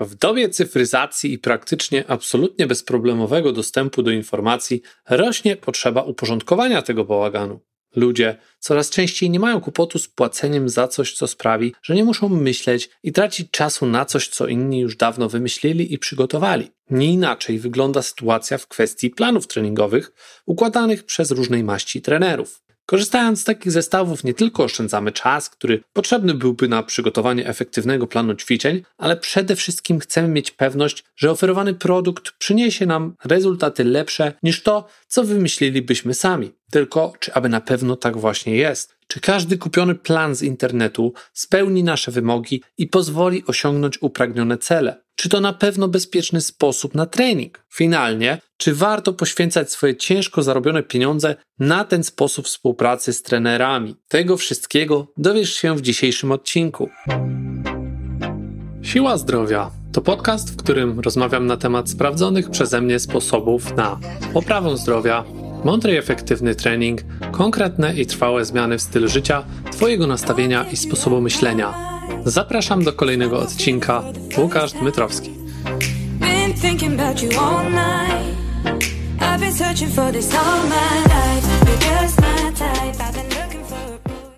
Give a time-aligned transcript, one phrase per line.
[0.00, 7.60] W dobie cyfryzacji i praktycznie absolutnie bezproblemowego dostępu do informacji rośnie potrzeba uporządkowania tego bałaganu.
[7.96, 12.28] Ludzie coraz częściej nie mają kłopotu z płaceniem za coś, co sprawi, że nie muszą
[12.28, 16.70] myśleć i tracić czasu na coś, co inni już dawno wymyślili i przygotowali.
[16.90, 20.12] Nie inaczej wygląda sytuacja w kwestii planów treningowych
[20.46, 22.65] układanych przez różnej maści trenerów.
[22.86, 28.34] Korzystając z takich zestawów nie tylko oszczędzamy czas, który potrzebny byłby na przygotowanie efektywnego planu
[28.34, 34.62] ćwiczeń, ale przede wszystkim chcemy mieć pewność, że oferowany produkt przyniesie nam rezultaty lepsze niż
[34.62, 36.52] to, co wymyślilibyśmy sami.
[36.70, 38.96] Tylko czy aby na pewno tak właśnie jest?
[39.06, 45.02] Czy każdy kupiony plan z internetu spełni nasze wymogi i pozwoli osiągnąć upragnione cele?
[45.16, 47.64] Czy to na pewno bezpieczny sposób na trening?
[47.74, 53.96] Finalnie, czy warto poświęcać swoje ciężko zarobione pieniądze na ten sposób współpracy z trenerami?
[54.08, 56.88] Tego wszystkiego dowiesz się w dzisiejszym odcinku.
[58.82, 63.98] Siła Zdrowia to podcast, w którym rozmawiam na temat sprawdzonych przeze mnie sposobów na
[64.32, 65.24] poprawę zdrowia,
[65.66, 67.00] mądry i efektywny trening,
[67.32, 69.42] konkretne i trwałe zmiany w stylu życia,
[69.72, 71.74] Twojego nastawienia i sposobu myślenia.
[72.24, 74.02] Zapraszam do kolejnego odcinka.
[74.38, 75.30] Łukasz Dmytrowski.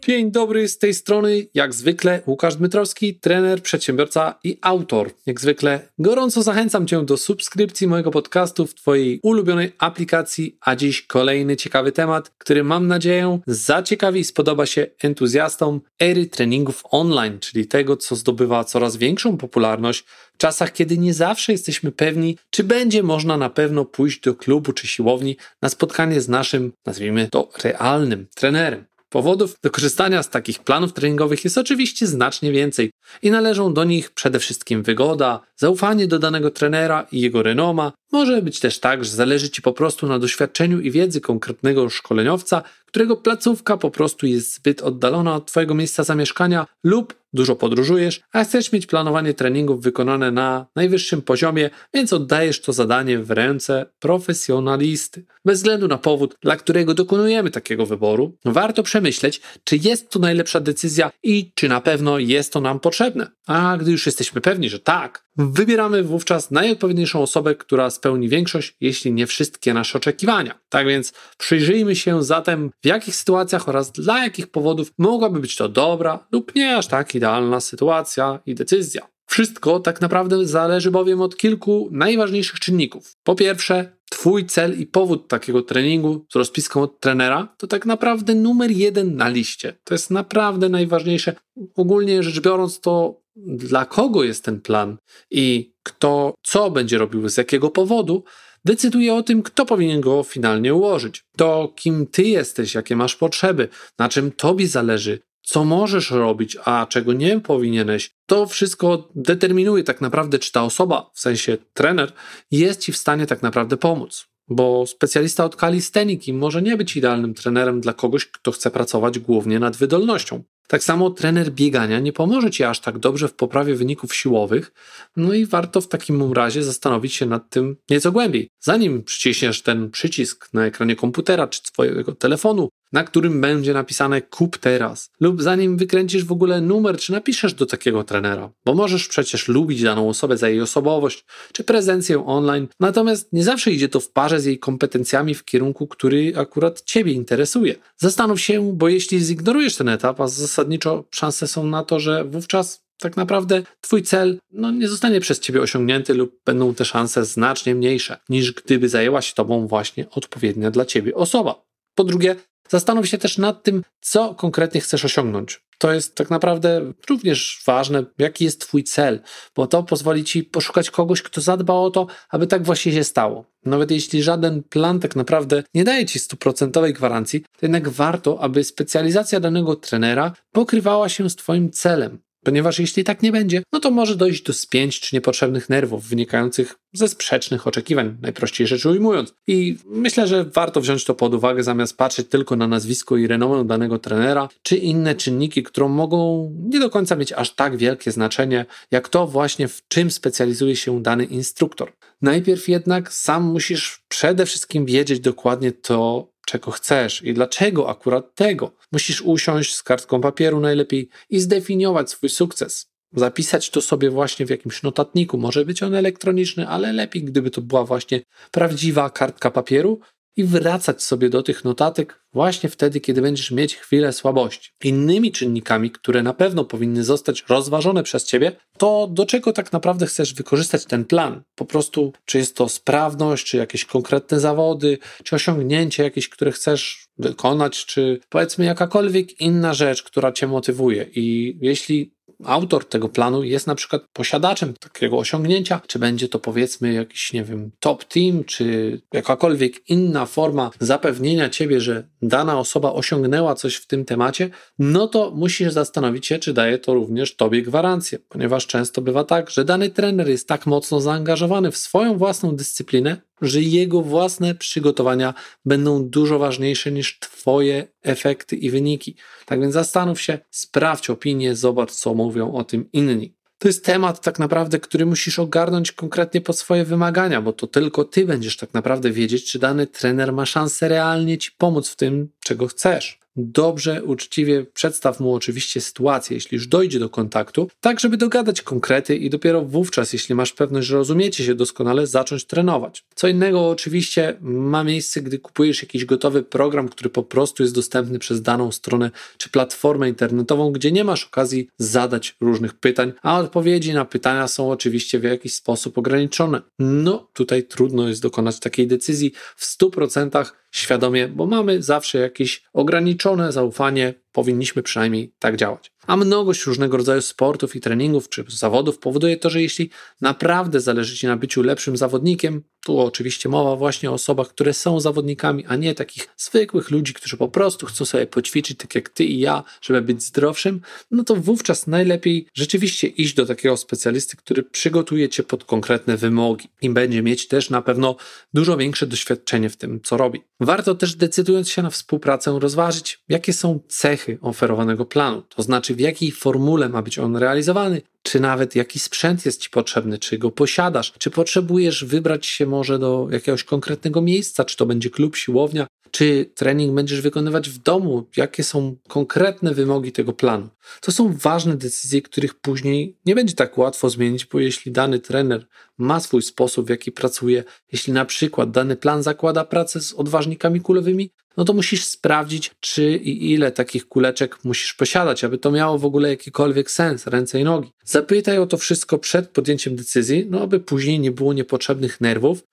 [0.09, 5.11] Dzień dobry, z tej strony jak zwykle Łukasz Dmytrowski, trener, przedsiębiorca i autor.
[5.27, 11.03] Jak zwykle gorąco zachęcam Cię do subskrypcji mojego podcastu w Twojej ulubionej aplikacji, a dziś
[11.03, 17.67] kolejny ciekawy temat, który mam nadzieję zaciekawi i spodoba się entuzjastom ery treningów online, czyli
[17.67, 23.03] tego, co zdobywa coraz większą popularność w czasach, kiedy nie zawsze jesteśmy pewni, czy będzie
[23.03, 28.27] można na pewno pójść do klubu czy siłowni na spotkanie z naszym, nazwijmy to, realnym
[28.35, 28.88] trenerem.
[29.09, 32.91] Powodów do korzystania z takich planów treningowych jest oczywiście znacznie więcej
[33.23, 37.93] i należą do nich przede wszystkim wygoda, zaufanie do danego trenera i jego renoma.
[38.13, 42.63] Może być też tak, że zależy Ci po prostu na doświadczeniu i wiedzy konkretnego szkoleniowca,
[42.87, 48.45] którego placówka po prostu jest zbyt oddalona od Twojego miejsca zamieszkania lub dużo podróżujesz, a
[48.45, 55.25] chcesz mieć planowanie treningów wykonane na najwyższym poziomie, więc oddajesz to zadanie w ręce profesjonalisty.
[55.45, 60.61] Bez względu na powód, dla którego dokonujemy takiego wyboru, warto przemyśleć, czy jest to najlepsza
[60.61, 63.31] decyzja i czy na pewno jest to nam potrzebne.
[63.47, 69.13] A gdy już jesteśmy pewni, że tak, wybieramy wówczas najodpowiedniejszą osobę, która spełni większość, jeśli
[69.13, 70.59] nie wszystkie nasze oczekiwania.
[70.69, 75.69] Tak więc przyjrzyjmy się zatem, w jakich sytuacjach oraz dla jakich powodów mogłaby być to
[75.69, 79.09] dobra lub nie aż tak idealna sytuacja i decyzja.
[79.27, 83.17] Wszystko tak naprawdę zależy bowiem od kilku najważniejszych czynników.
[83.23, 88.35] Po pierwsze, Twój cel i powód takiego treningu z rozpiską od trenera to tak naprawdę
[88.35, 89.75] numer jeden na liście.
[89.85, 91.35] To jest naprawdę najważniejsze.
[91.77, 94.97] Ogólnie rzecz biorąc, to dla kogo jest ten plan
[95.31, 98.25] i kto co będzie robił, z jakiego powodu,
[98.65, 101.25] decyduje o tym, kto powinien go finalnie ułożyć.
[101.37, 103.69] To kim ty jesteś, jakie masz potrzeby,
[103.99, 108.11] na czym tobie zależy, co możesz robić, a czego nie powinieneś.
[108.27, 112.13] To wszystko determinuje tak naprawdę, czy ta osoba, w sensie trener,
[112.51, 114.27] jest ci w stanie tak naprawdę pomóc.
[114.49, 119.59] Bo specjalista od kalisteniki może nie być idealnym trenerem dla kogoś, kto chce pracować głównie
[119.59, 120.43] nad wydolnością.
[120.69, 124.73] Tak samo trener biegania nie pomoże ci aż tak dobrze w poprawie wyników siłowych,
[125.17, 128.49] no i warto w takim razie zastanowić się nad tym nieco głębiej.
[128.61, 134.59] Zanim przyciśniesz ten przycisk na ekranie komputera czy swojego telefonu, na którym będzie napisane kup
[134.59, 139.49] teraz, lub zanim wykręcisz w ogóle numer, czy napiszesz do takiego trenera, bo możesz przecież
[139.49, 144.11] lubić daną osobę za jej osobowość, czy prezencję online, natomiast nie zawsze idzie to w
[144.11, 147.75] parze z jej kompetencjami w kierunku, który akurat Ciebie interesuje.
[147.97, 152.89] Zastanów się, bo jeśli zignorujesz ten etap, a zasadniczo szanse są na to, że wówczas
[153.01, 157.75] tak naprawdę Twój cel no, nie zostanie przez Ciebie osiągnięty lub będą te szanse znacznie
[157.75, 161.65] mniejsze, niż gdyby zajęła się Tobą właśnie odpowiednia dla Ciebie osoba.
[161.95, 162.37] Po drugie,
[162.69, 165.61] zastanów się też nad tym, co konkretnie chcesz osiągnąć.
[165.79, 169.21] To jest tak naprawdę również ważne, jaki jest Twój cel,
[169.57, 173.45] bo to pozwoli Ci poszukać kogoś, kto zadba o to, aby tak właśnie się stało.
[173.65, 178.65] Nawet jeśli żaden plan tak naprawdę nie daje Ci stuprocentowej gwarancji, to jednak warto, aby
[178.65, 182.19] specjalizacja danego trenera pokrywała się z Twoim celem.
[182.49, 186.75] Ponieważ jeśli tak nie będzie, no to może dojść do spięć czy niepotrzebnych nerwów wynikających
[186.93, 189.35] ze sprzecznych oczekiwań, najprościej rzecz ujmując.
[189.47, 193.65] I myślę, że warto wziąć to pod uwagę, zamiast patrzeć tylko na nazwisko i renomę
[193.65, 198.67] danego trenera, czy inne czynniki, które mogą nie do końca mieć aż tak wielkie znaczenie,
[198.91, 201.93] jak to właśnie w czym specjalizuje się dany instruktor.
[202.23, 208.73] Najpierw jednak sam musisz przede wszystkim wiedzieć dokładnie to, czego chcesz i dlaczego akurat tego.
[208.93, 212.87] Musisz usiąść z kartką papieru najlepiej i zdefiniować swój sukces.
[213.13, 215.39] zapisać to sobie właśnie w jakimś notatniku.
[215.39, 220.01] Może być on elektroniczny, ale lepiej, gdyby to była właśnie prawdziwa kartka papieru
[220.39, 224.71] i wracać sobie do tych notatek właśnie wtedy, kiedy będziesz mieć chwilę słabości.
[224.85, 230.07] Innymi czynnikami, które na pewno powinny zostać rozważone przez ciebie, to do czego tak naprawdę
[230.07, 231.43] chcesz wykorzystać ten plan.
[231.55, 237.07] Po prostu, czy jest to sprawność, czy jakieś konkretne zawody, czy osiągnięcie jakieś, które chcesz
[237.19, 241.07] wykonać, czy powiedzmy jakakolwiek inna rzecz, która cię motywuje.
[241.15, 246.93] I jeśli autor tego planu jest na przykład posiadaczem takiego osiągnięcia, czy będzie to powiedzmy
[246.93, 253.55] jakiś, nie wiem, top team, czy jakakolwiek inna forma zapewnienia ciebie, że dana osoba osiągnęła
[253.55, 258.19] coś w tym temacie, no to musisz zastanowić się, czy daje to również tobie gwarancję,
[258.29, 263.28] ponieważ często bywa tak, że dany trener jest tak mocno zaangażowany w swoją własną dyscyplinę,
[263.43, 269.17] że jego własne przygotowania będą dużo ważniejsze niż Twoje efekty i wyniki.
[269.47, 273.39] Tak więc zastanów się, sprawdź opinię, zobacz, co mówią o tym inni.
[273.59, 278.05] To jest temat tak naprawdę, który musisz ogarnąć konkretnie pod swoje wymagania, bo to tylko
[278.05, 282.29] ty będziesz tak naprawdę wiedzieć, czy dany trener ma szansę realnie ci pomóc w tym,
[282.45, 288.17] czego chcesz dobrze, uczciwie przedstaw mu oczywiście sytuację, jeśli już dojdzie do kontaktu, tak żeby
[288.17, 293.05] dogadać konkrety i dopiero wówczas, jeśli masz pewność, że rozumiecie się doskonale, zacząć trenować.
[293.15, 298.19] Co innego oczywiście ma miejsce, gdy kupujesz jakiś gotowy program, który po prostu jest dostępny
[298.19, 303.95] przez daną stronę czy platformę internetową, gdzie nie masz okazji zadać różnych pytań, a odpowiedzi
[303.95, 306.63] na pytania są oczywiście w jakiś sposób ograniczone.
[306.79, 313.53] No, tutaj trudno jest dokonać takiej decyzji w 100% świadomie, bo mamy zawsze jakieś ograniczone
[313.53, 315.93] zaufanie, powinniśmy przynajmniej tak działać.
[316.07, 319.91] A mnogość różnego rodzaju sportów i treningów czy zawodów powoduje to, że jeśli
[320.21, 325.01] naprawdę zależy Ci na byciu lepszym zawodnikiem, tu oczywiście mowa właśnie o osobach, które są
[325.01, 329.25] zawodnikami, a nie takich zwykłych ludzi, którzy po prostu chcą sobie poćwiczyć tak jak Ty
[329.25, 330.81] i ja, żeby być zdrowszym,
[331.11, 336.69] no to wówczas najlepiej rzeczywiście iść do takiego specjalisty, który przygotuje Cię pod konkretne wymogi
[336.83, 338.17] i będzie mieć też na pewno
[338.55, 340.41] dużo większe doświadczenie w tym, co robi.
[340.61, 346.01] Warto też decydując się na współpracę rozważyć, jakie są cechy oferowanego planu, to znaczy w
[346.01, 350.51] jakiej formule ma być on realizowany, czy nawet jaki sprzęt jest Ci potrzebny, czy go
[350.51, 355.87] posiadasz, czy potrzebujesz wybrać się może do jakiegoś konkretnego miejsca, czy to będzie klub, siłownia,
[356.11, 360.69] czy trening będziesz wykonywać w domu, jakie są konkretne wymogi tego planu.
[361.01, 365.67] To są ważne decyzje, których później nie będzie tak łatwo zmienić, bo jeśli dany trener
[365.99, 370.81] ma swój sposób, w jaki pracuje, jeśli na przykład dany plan zakłada pracę z odważnikami
[370.81, 375.99] kulowymi, no to musisz sprawdzić, czy i ile takich kuleczek musisz posiadać, aby to miało
[375.99, 377.93] w ogóle jakikolwiek sens, ręce i nogi.
[378.05, 382.65] Zapytaj o to wszystko przed podjęciem decyzji, no aby później nie było niepotrzebnych nerwów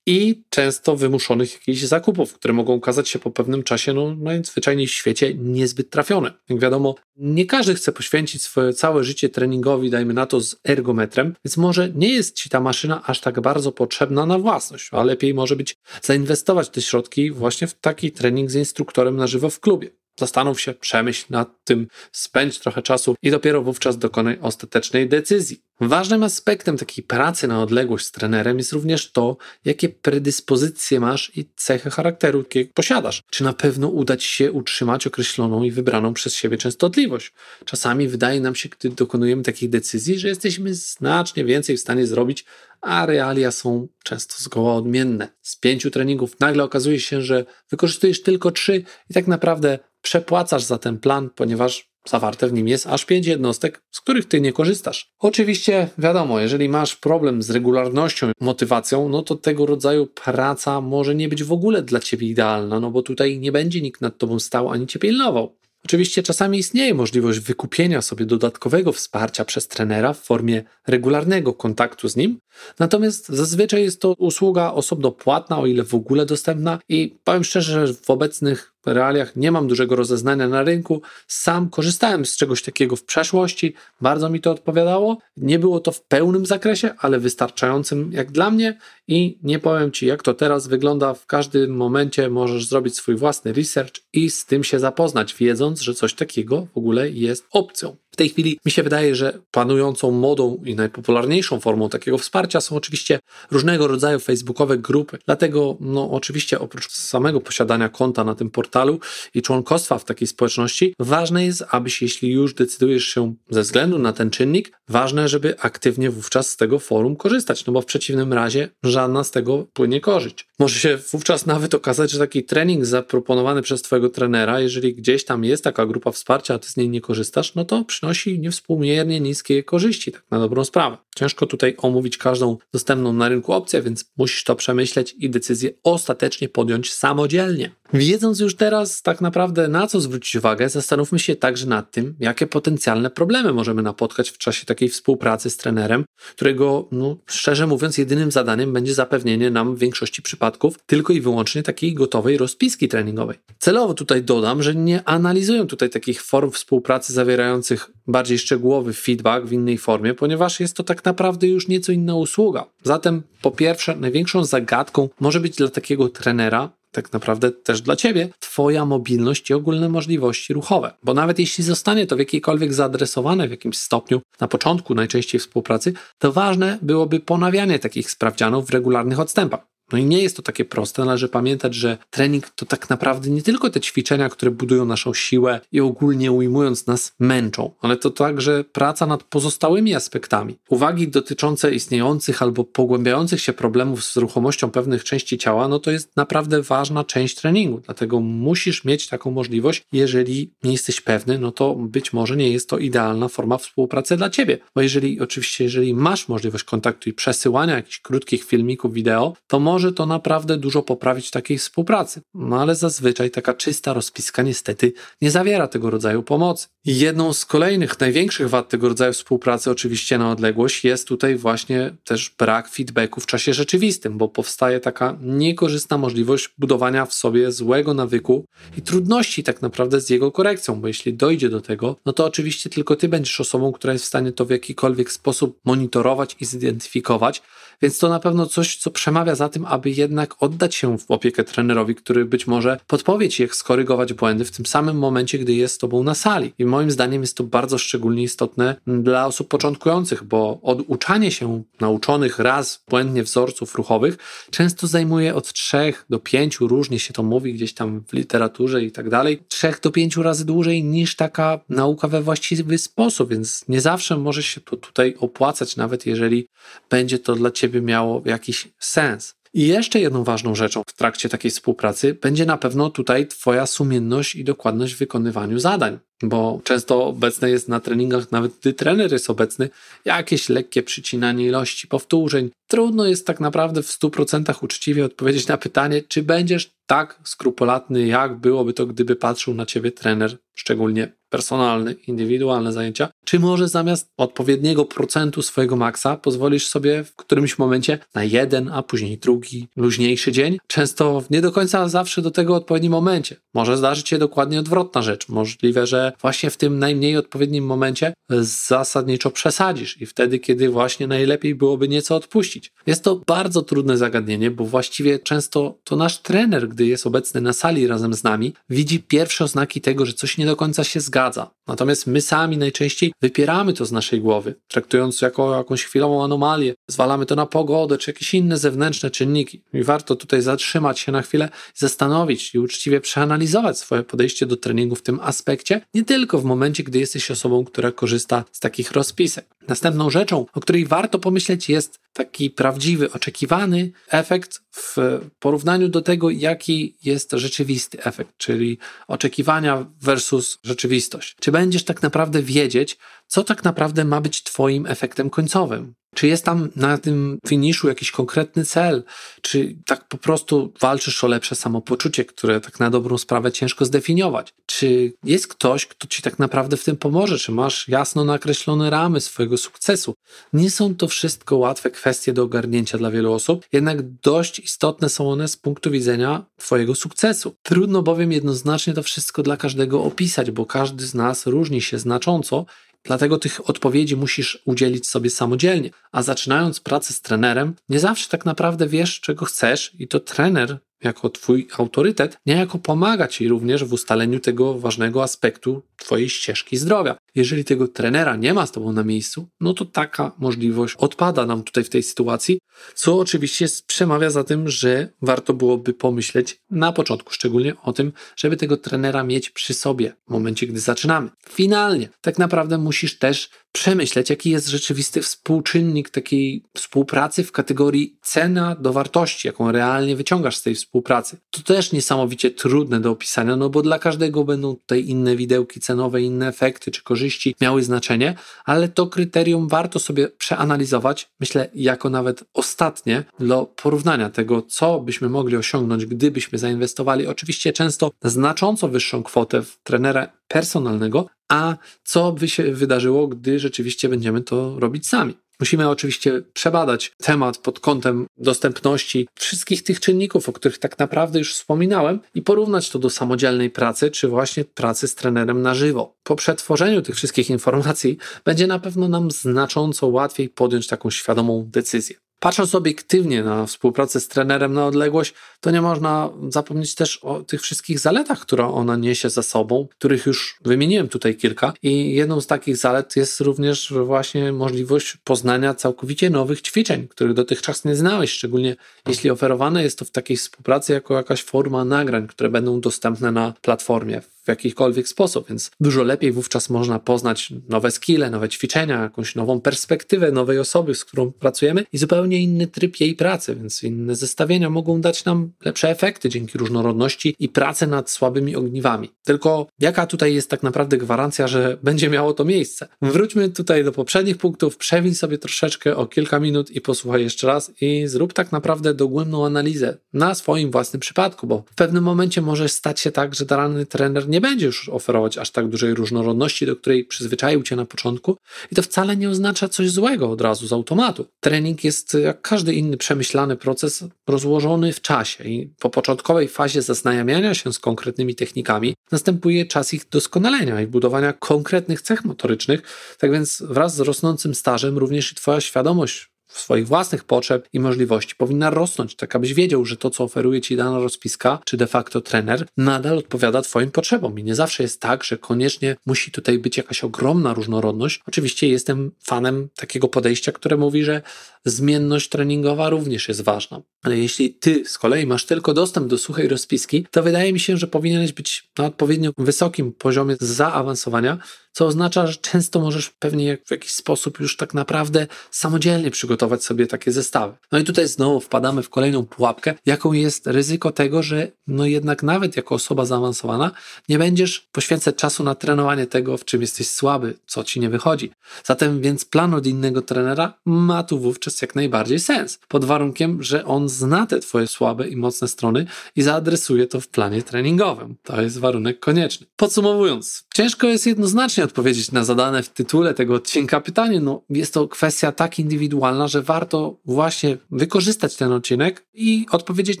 [0.06, 4.92] i często wymuszonych jakichś zakupów, które mogą okazać się po pewnym czasie, no najzwyczajniej w
[4.92, 6.32] świecie, niezbyt trafione.
[6.48, 11.34] Jak wiadomo, nie każdy chce poświęcić swoje całe życie treningowi, dajmy na to z ergometrem,
[11.44, 15.34] więc może nie jest ci ta maszyna aż tak bardzo potrzebna na własność, a lepiej
[15.34, 19.90] może być zainwestować te środki właśnie w taki trening z instruktorem na żywo w klubie.
[20.18, 25.65] Zastanów się, przemyśl nad tym, spędź trochę czasu i dopiero wówczas dokonaj ostatecznej decyzji.
[25.80, 31.50] Ważnym aspektem takiej pracy na odległość z trenerem jest również to, jakie predyspozycje masz i
[31.56, 33.22] cechy charakteru, jakie posiadasz.
[33.30, 37.32] Czy na pewno uda ci się utrzymać określoną i wybraną przez siebie częstotliwość.
[37.64, 42.44] Czasami wydaje nam się, gdy dokonujemy takich decyzji, że jesteśmy znacznie więcej w stanie zrobić,
[42.80, 45.28] a realia są często zgoła odmienne.
[45.42, 50.78] Z pięciu treningów nagle okazuje się, że wykorzystujesz tylko trzy i tak naprawdę przepłacasz za
[50.78, 55.10] ten plan, ponieważ zawarte w nim jest aż pięć jednostek, z których ty nie korzystasz.
[55.18, 61.28] Oczywiście, wiadomo, jeżeli masz problem z regularnością, motywacją, no to tego rodzaju praca może nie
[61.28, 64.70] być w ogóle dla ciebie idealna, no bo tutaj nie będzie nikt nad tobą stał
[64.70, 65.56] ani cię pilnował.
[65.86, 72.16] Oczywiście czasami istnieje możliwość wykupienia sobie dodatkowego wsparcia przez trenera w formie regularnego kontaktu z
[72.16, 72.38] nim,
[72.78, 77.86] natomiast zazwyczaj jest to usługa osobno płatna, o ile w ogóle dostępna i powiem szczerze,
[77.86, 81.02] że w obecnych realiach nie mam dużego rozeznania na rynku.
[81.26, 85.18] Sam korzystałem z czegoś takiego w przeszłości, bardzo mi to odpowiadało.
[85.36, 88.78] Nie było to w pełnym zakresie, ale wystarczającym jak dla mnie
[89.08, 91.14] i nie powiem Ci, jak to teraz wygląda.
[91.14, 95.94] W każdym momencie możesz zrobić swój własny research i z tym się zapoznać, wiedząc, że
[95.94, 97.96] coś takiego w ogóle jest opcją.
[98.16, 102.76] W tej chwili mi się wydaje, że panującą modą i najpopularniejszą formą takiego wsparcia są
[102.76, 103.18] oczywiście
[103.50, 105.18] różnego rodzaju facebookowe grupy.
[105.26, 109.00] Dlatego, no, oczywiście, oprócz samego posiadania konta na tym portalu
[109.34, 114.12] i członkostwa w takiej społeczności, ważne jest, abyś, jeśli już decydujesz się ze względu na
[114.12, 118.68] ten czynnik, ważne, żeby aktywnie wówczas z tego forum korzystać, no bo w przeciwnym razie
[118.82, 120.48] żadna z tego płynie korzyść.
[120.58, 125.44] Może się wówczas nawet okazać, że taki trening zaproponowany przez Twojego trenera, jeżeli gdzieś tam
[125.44, 129.20] jest taka grupa wsparcia, a Ty z niej nie korzystasz, no to przynajmniej przynosi niewspółmiernie
[129.20, 130.96] niskie korzyści, tak na dobrą sprawę.
[131.16, 136.48] Ciężko tutaj omówić każdą dostępną na rynku opcję, więc musisz to przemyśleć i decyzję ostatecznie
[136.48, 137.70] podjąć samodzielnie.
[137.92, 142.46] Wiedząc już teraz tak naprawdę na co zwrócić uwagę, zastanówmy się także nad tym, jakie
[142.46, 148.30] potencjalne problemy możemy napotkać w czasie takiej współpracy z trenerem, którego, no, szczerze mówiąc, jedynym
[148.30, 153.36] zadaniem będzie zapewnienie nam w większości przypadków tylko i wyłącznie takiej gotowej rozpiski treningowej.
[153.58, 159.52] Celowo tutaj dodam, że nie analizuję tutaj takich form współpracy zawierających bardziej szczegółowy feedback w
[159.52, 162.66] innej formie, ponieważ jest to tak naprawdę już nieco inna usługa.
[162.82, 168.28] Zatem, po pierwsze, największą zagadką może być dla takiego trenera tak naprawdę też dla ciebie,
[168.40, 170.92] twoja mobilność i ogólne możliwości ruchowe.
[171.02, 175.92] Bo nawet jeśli zostanie to w jakiejkolwiek zaadresowane w jakimś stopniu na początku najczęściej współpracy,
[176.18, 179.75] to ważne byłoby ponawianie takich sprawdzianów w regularnych odstępach.
[179.92, 181.04] No i nie jest to takie proste.
[181.04, 185.60] Należy pamiętać, że trening to tak naprawdę nie tylko te ćwiczenia, które budują naszą siłę
[185.72, 190.56] i ogólnie ujmując nas męczą, ale to także praca nad pozostałymi aspektami.
[190.68, 196.16] Uwagi dotyczące istniejących albo pogłębiających się problemów z ruchomością pewnych części ciała, no to jest
[196.16, 197.80] naprawdę ważna część treningu.
[197.84, 199.86] Dlatego musisz mieć taką możliwość.
[199.92, 204.30] Jeżeli nie jesteś pewny, no to być może nie jest to idealna forma współpracy dla
[204.30, 204.58] ciebie.
[204.74, 209.75] Bo jeżeli, oczywiście, jeżeli masz możliwość kontaktu i przesyłania jakichś krótkich filmików wideo, to może
[209.76, 212.20] może to naprawdę dużo poprawić takiej współpracy.
[212.34, 214.92] No ale zazwyczaj taka czysta rozpiska niestety
[215.22, 216.66] nie zawiera tego rodzaju pomocy.
[216.84, 222.34] Jedną z kolejnych, największych wad tego rodzaju współpracy, oczywiście na odległość, jest tutaj właśnie też
[222.38, 228.44] brak feedbacku w czasie rzeczywistym, bo powstaje taka niekorzystna możliwość budowania w sobie złego nawyku
[228.78, 232.70] i trudności tak naprawdę z jego korekcją, bo jeśli dojdzie do tego, no to oczywiście
[232.70, 237.42] tylko ty będziesz osobą, która jest w stanie to w jakikolwiek sposób monitorować i zidentyfikować,
[237.82, 241.44] więc to na pewno coś, co przemawia za tym, aby jednak oddać się w opiekę
[241.44, 245.74] trenerowi, który być może podpowie ci, jak skorygować błędy w tym samym momencie, gdy jest
[245.74, 246.52] z tobą na sali.
[246.58, 252.38] I moim zdaniem jest to bardzo szczególnie istotne dla osób początkujących, bo oduczanie się nauczonych
[252.38, 254.18] raz błędnie wzorców ruchowych
[254.50, 258.92] często zajmuje od trzech do pięciu, różnie się to mówi gdzieś tam w literaturze i
[258.92, 263.80] tak dalej, trzech do pięciu razy dłużej niż taka nauka we właściwy sposób, więc nie
[263.80, 266.48] zawsze może się to tutaj opłacać, nawet jeżeli
[266.90, 269.34] będzie to dla ciebie miało jakiś sens.
[269.56, 274.34] I jeszcze jedną ważną rzeczą w trakcie takiej współpracy będzie na pewno tutaj Twoja sumienność
[274.34, 279.30] i dokładność w wykonywaniu zadań, bo często obecne jest na treningach, nawet gdy trener jest
[279.30, 279.70] obecny,
[280.04, 282.50] jakieś lekkie przycinanie ilości powtórzeń.
[282.66, 288.36] Trudno jest tak naprawdę w 100% uczciwie odpowiedzieć na pytanie, czy będziesz tak skrupulatny, jak
[288.36, 294.84] byłoby to, gdyby patrzył na Ciebie trener, szczególnie personalny, indywidualne zajęcia, czy może zamiast odpowiedniego
[294.84, 300.58] procentu swojego maksa pozwolisz sobie w którymś momencie na jeden, a później drugi, luźniejszy dzień?
[300.66, 303.36] Często nie do końca zawsze do tego odpowiednim momencie.
[303.54, 305.28] Może zdarzyć się dokładnie odwrotna rzecz.
[305.28, 311.54] Możliwe, że właśnie w tym najmniej odpowiednim momencie zasadniczo przesadzisz i wtedy, kiedy właśnie najlepiej
[311.54, 312.72] byłoby nieco odpuścić.
[312.86, 317.52] Jest to bardzo trudne zagadnienie, bo właściwie często to nasz trener, gdy jest obecny na
[317.52, 321.50] sali razem z nami, widzi pierwsze oznaki tego, że coś nie do końca się zgadza.
[321.66, 327.26] Natomiast my sami najczęściej wypieramy to z naszej głowy, traktując jako jakąś chwilową anomalię, zwalamy
[327.26, 329.62] to na pogodę czy jakieś inne zewnętrzne czynniki.
[329.72, 334.94] I warto tutaj zatrzymać się na chwilę, zastanowić i uczciwie przeanalizować swoje podejście do treningu
[334.94, 339.46] w tym aspekcie, nie tylko w momencie, gdy jesteś osobą, która korzysta z takich rozpisek.
[339.68, 344.96] Następną rzeczą, o której warto pomyśleć, jest taki prawdziwy, oczekiwany efekt w
[345.38, 351.36] porównaniu do tego, jaki jest rzeczywisty efekt, czyli oczekiwania versus rzeczywistość.
[351.40, 355.94] Czy będziesz tak naprawdę wiedzieć, co tak naprawdę ma być Twoim efektem końcowym?
[356.14, 359.04] Czy jest tam na tym finiszu jakiś konkretny cel?
[359.42, 364.54] Czy tak po prostu walczysz o lepsze samopoczucie, które tak na dobrą sprawę ciężko zdefiniować?
[364.66, 367.38] Czy jest ktoś, kto ci tak naprawdę w tym pomoże?
[367.38, 370.14] Czy masz jasno nakreślone ramy swojego sukcesu?
[370.52, 375.30] Nie są to wszystko łatwe kwestie do ogarnięcia dla wielu osób, jednak dość istotne są
[375.30, 377.54] one z punktu widzenia Twojego sukcesu.
[377.62, 382.66] Trudno bowiem jednoznacznie to wszystko dla każdego opisać, bo każdy z nas różni się znacząco
[383.06, 385.90] Dlatego tych odpowiedzi musisz udzielić sobie samodzielnie.
[386.12, 390.78] A zaczynając pracę z trenerem, nie zawsze tak naprawdę wiesz, czego chcesz, i to trener
[391.04, 397.16] jako Twój autorytet, niejako pomaga Ci również w ustaleniu tego ważnego aspektu Twojej ścieżki zdrowia.
[397.34, 401.62] Jeżeli tego trenera nie ma z Tobą na miejscu, no to taka możliwość odpada nam
[401.62, 402.58] tutaj w tej sytuacji,
[402.94, 408.56] co oczywiście przemawia za tym, że warto byłoby pomyśleć na początku szczególnie o tym, żeby
[408.56, 411.30] tego trenera mieć przy sobie w momencie, gdy zaczynamy.
[411.48, 418.76] Finalnie, tak naprawdę musisz też przemyśleć, jaki jest rzeczywisty współczynnik takiej współpracy w kategorii cena
[418.80, 421.36] do wartości, jaką realnie wyciągasz z tej współpracy.
[421.50, 426.22] To też niesamowicie trudne do opisania, no bo dla każdego będą tutaj inne widełki cenowe,
[426.22, 432.44] inne efekty czy korzyści miały znaczenie, ale to kryterium warto sobie przeanalizować, myślę, jako nawet
[432.54, 439.62] ostatnie do porównania tego, co byśmy mogli osiągnąć, gdybyśmy zainwestowali oczywiście często znacząco wyższą kwotę
[439.62, 445.34] w trenera personalnego, a co by się wydarzyło, gdy rzeczywiście będziemy to robić sami.
[445.60, 451.54] Musimy oczywiście przebadać temat pod kątem dostępności wszystkich tych czynników, o których tak naprawdę już
[451.54, 456.16] wspominałem, i porównać to do samodzielnej pracy, czy właśnie pracy z trenerem na żywo.
[456.22, 462.16] Po przetworzeniu tych wszystkich informacji będzie na pewno nam znacząco łatwiej podjąć taką świadomą decyzję.
[462.46, 467.62] Patrząc obiektywnie na współpracę z trenerem na odległość, to nie można zapomnieć też o tych
[467.62, 471.72] wszystkich zaletach, które ona niesie za sobą, których już wymieniłem tutaj kilka.
[471.82, 477.84] I jedną z takich zalet jest również właśnie możliwość poznania całkowicie nowych ćwiczeń, których dotychczas
[477.84, 478.76] nie znałeś, szczególnie
[479.08, 483.54] jeśli oferowane jest to w takiej współpracy jako jakaś forma nagrań, które będą dostępne na
[483.62, 489.34] platformie w jakikolwiek sposób, więc dużo lepiej wówczas można poznać nowe skille, nowe ćwiczenia, jakąś
[489.34, 494.16] nową perspektywę nowej osoby, z którą pracujemy i zupełnie inny tryb jej pracy, więc inne
[494.16, 499.10] zestawienia mogą dać nam lepsze efekty dzięki różnorodności i pracy nad słabymi ogniwami.
[499.24, 502.88] Tylko jaka tutaj jest tak naprawdę gwarancja, że będzie miało to miejsce?
[503.02, 507.72] Wróćmy tutaj do poprzednich punktów, przewiń sobie troszeczkę o kilka minut i posłuchaj jeszcze raz
[507.80, 512.68] i zrób tak naprawdę dogłębną analizę na swoim własnym przypadku, bo w pewnym momencie może
[512.68, 516.76] stać się tak, że dany trener nie będzie już oferować aż tak dużej różnorodności, do
[516.76, 518.36] której przyzwyczaił cię na początku,
[518.72, 521.26] i to wcale nie oznacza coś złego od razu z automatu.
[521.40, 527.54] Trening jest jak każdy inny przemyślany proces rozłożony w czasie i po początkowej fazie zaznajamiania
[527.54, 532.82] się z konkretnymi technikami następuje czas ich doskonalenia i budowania konkretnych cech motorycznych.
[533.18, 538.34] Tak więc wraz z rosnącym stażem również i Twoja świadomość swoich własnych potrzeb i możliwości
[538.34, 542.20] powinna rosnąć, tak abyś wiedział, że to, co oferuje ci dana rozpiska, czy de facto
[542.20, 544.38] trener, nadal odpowiada Twoim potrzebom.
[544.38, 548.20] I nie zawsze jest tak, że koniecznie musi tutaj być jakaś ogromna różnorodność.
[548.26, 551.22] Oczywiście jestem fanem takiego podejścia, które mówi, że
[551.64, 553.82] zmienność treningowa również jest ważna.
[554.02, 557.76] Ale jeśli ty z kolei masz tylko dostęp do suchej rozpiski, to wydaje mi się,
[557.76, 561.38] że powinieneś być na odpowiednio wysokim poziomie zaawansowania,
[561.76, 566.86] co oznacza, że często możesz pewnie w jakiś sposób już tak naprawdę samodzielnie przygotować sobie
[566.86, 567.54] takie zestawy.
[567.72, 572.22] No i tutaj znowu wpadamy w kolejną pułapkę, jaką jest ryzyko tego, że no jednak
[572.22, 573.70] nawet jako osoba zaawansowana
[574.08, 578.30] nie będziesz poświęcać czasu na trenowanie tego, w czym jesteś słaby, co ci nie wychodzi.
[578.64, 583.64] Zatem więc plan od innego trenera ma tu wówczas jak najbardziej sens, pod warunkiem, że
[583.64, 585.86] on zna te twoje słabe i mocne strony
[586.16, 588.16] i zaadresuje to w planie treningowym.
[588.22, 589.46] To jest warunek konieczny.
[589.56, 594.20] Podsumowując, ciężko jest jednoznacznie odpowiedzieć na zadane w tytule tego odcinka pytanie.
[594.20, 600.00] No, jest to kwestia tak indywidualna, że warto właśnie wykorzystać ten odcinek i odpowiedzieć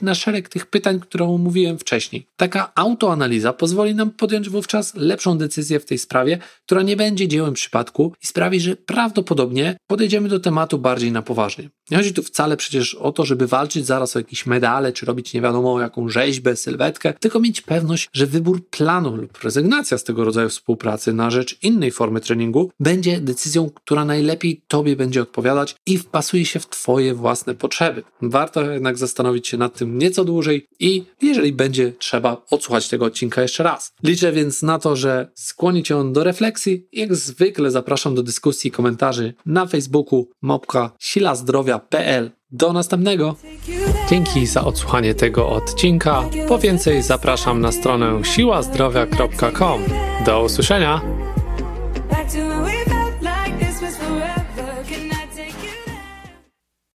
[0.02, 2.26] na szereg tych pytań, które omówiłem wcześniej.
[2.36, 7.54] Taka autoanaliza pozwoli nam podjąć wówczas lepszą decyzję w tej sprawie, która nie będzie dziełem
[7.54, 11.70] przypadku i sprawi, że prawdopodobnie podejdziemy do tematu bardziej na poważnie.
[11.90, 15.34] Nie chodzi tu wcale przecież o to, żeby walczyć zaraz o jakieś medale, czy robić
[15.34, 20.24] nie wiadomo jaką rzeźbę, sylwetkę, tylko mieć pewność, że wybór planu lub rezygnacja z tego
[20.24, 25.98] rodzaju współpracy na rzecz innej formy treningu będzie decyzją, która najlepiej Tobie będzie odpowiadać i
[25.98, 28.02] wpasuje się w Twoje własne potrzeby.
[28.22, 33.42] Warto jednak zastanowić się nad tym nieco dłużej i jeżeli będzie trzeba, odsłuchać tego odcinka
[33.42, 33.92] jeszcze raz.
[34.02, 36.86] Liczę więc na to, że skłoni Cię on do refleksji.
[36.92, 42.30] Jak zwykle zapraszam do dyskusji i komentarzy na Facebooku mopka silazdrowia.pl.
[42.50, 43.36] Do następnego.
[44.10, 46.22] Dzięki za odsłuchanie tego odcinka.
[46.48, 49.82] Po więcej zapraszam na stronę siłazdrowia.com.
[50.26, 51.25] Do usłyszenia.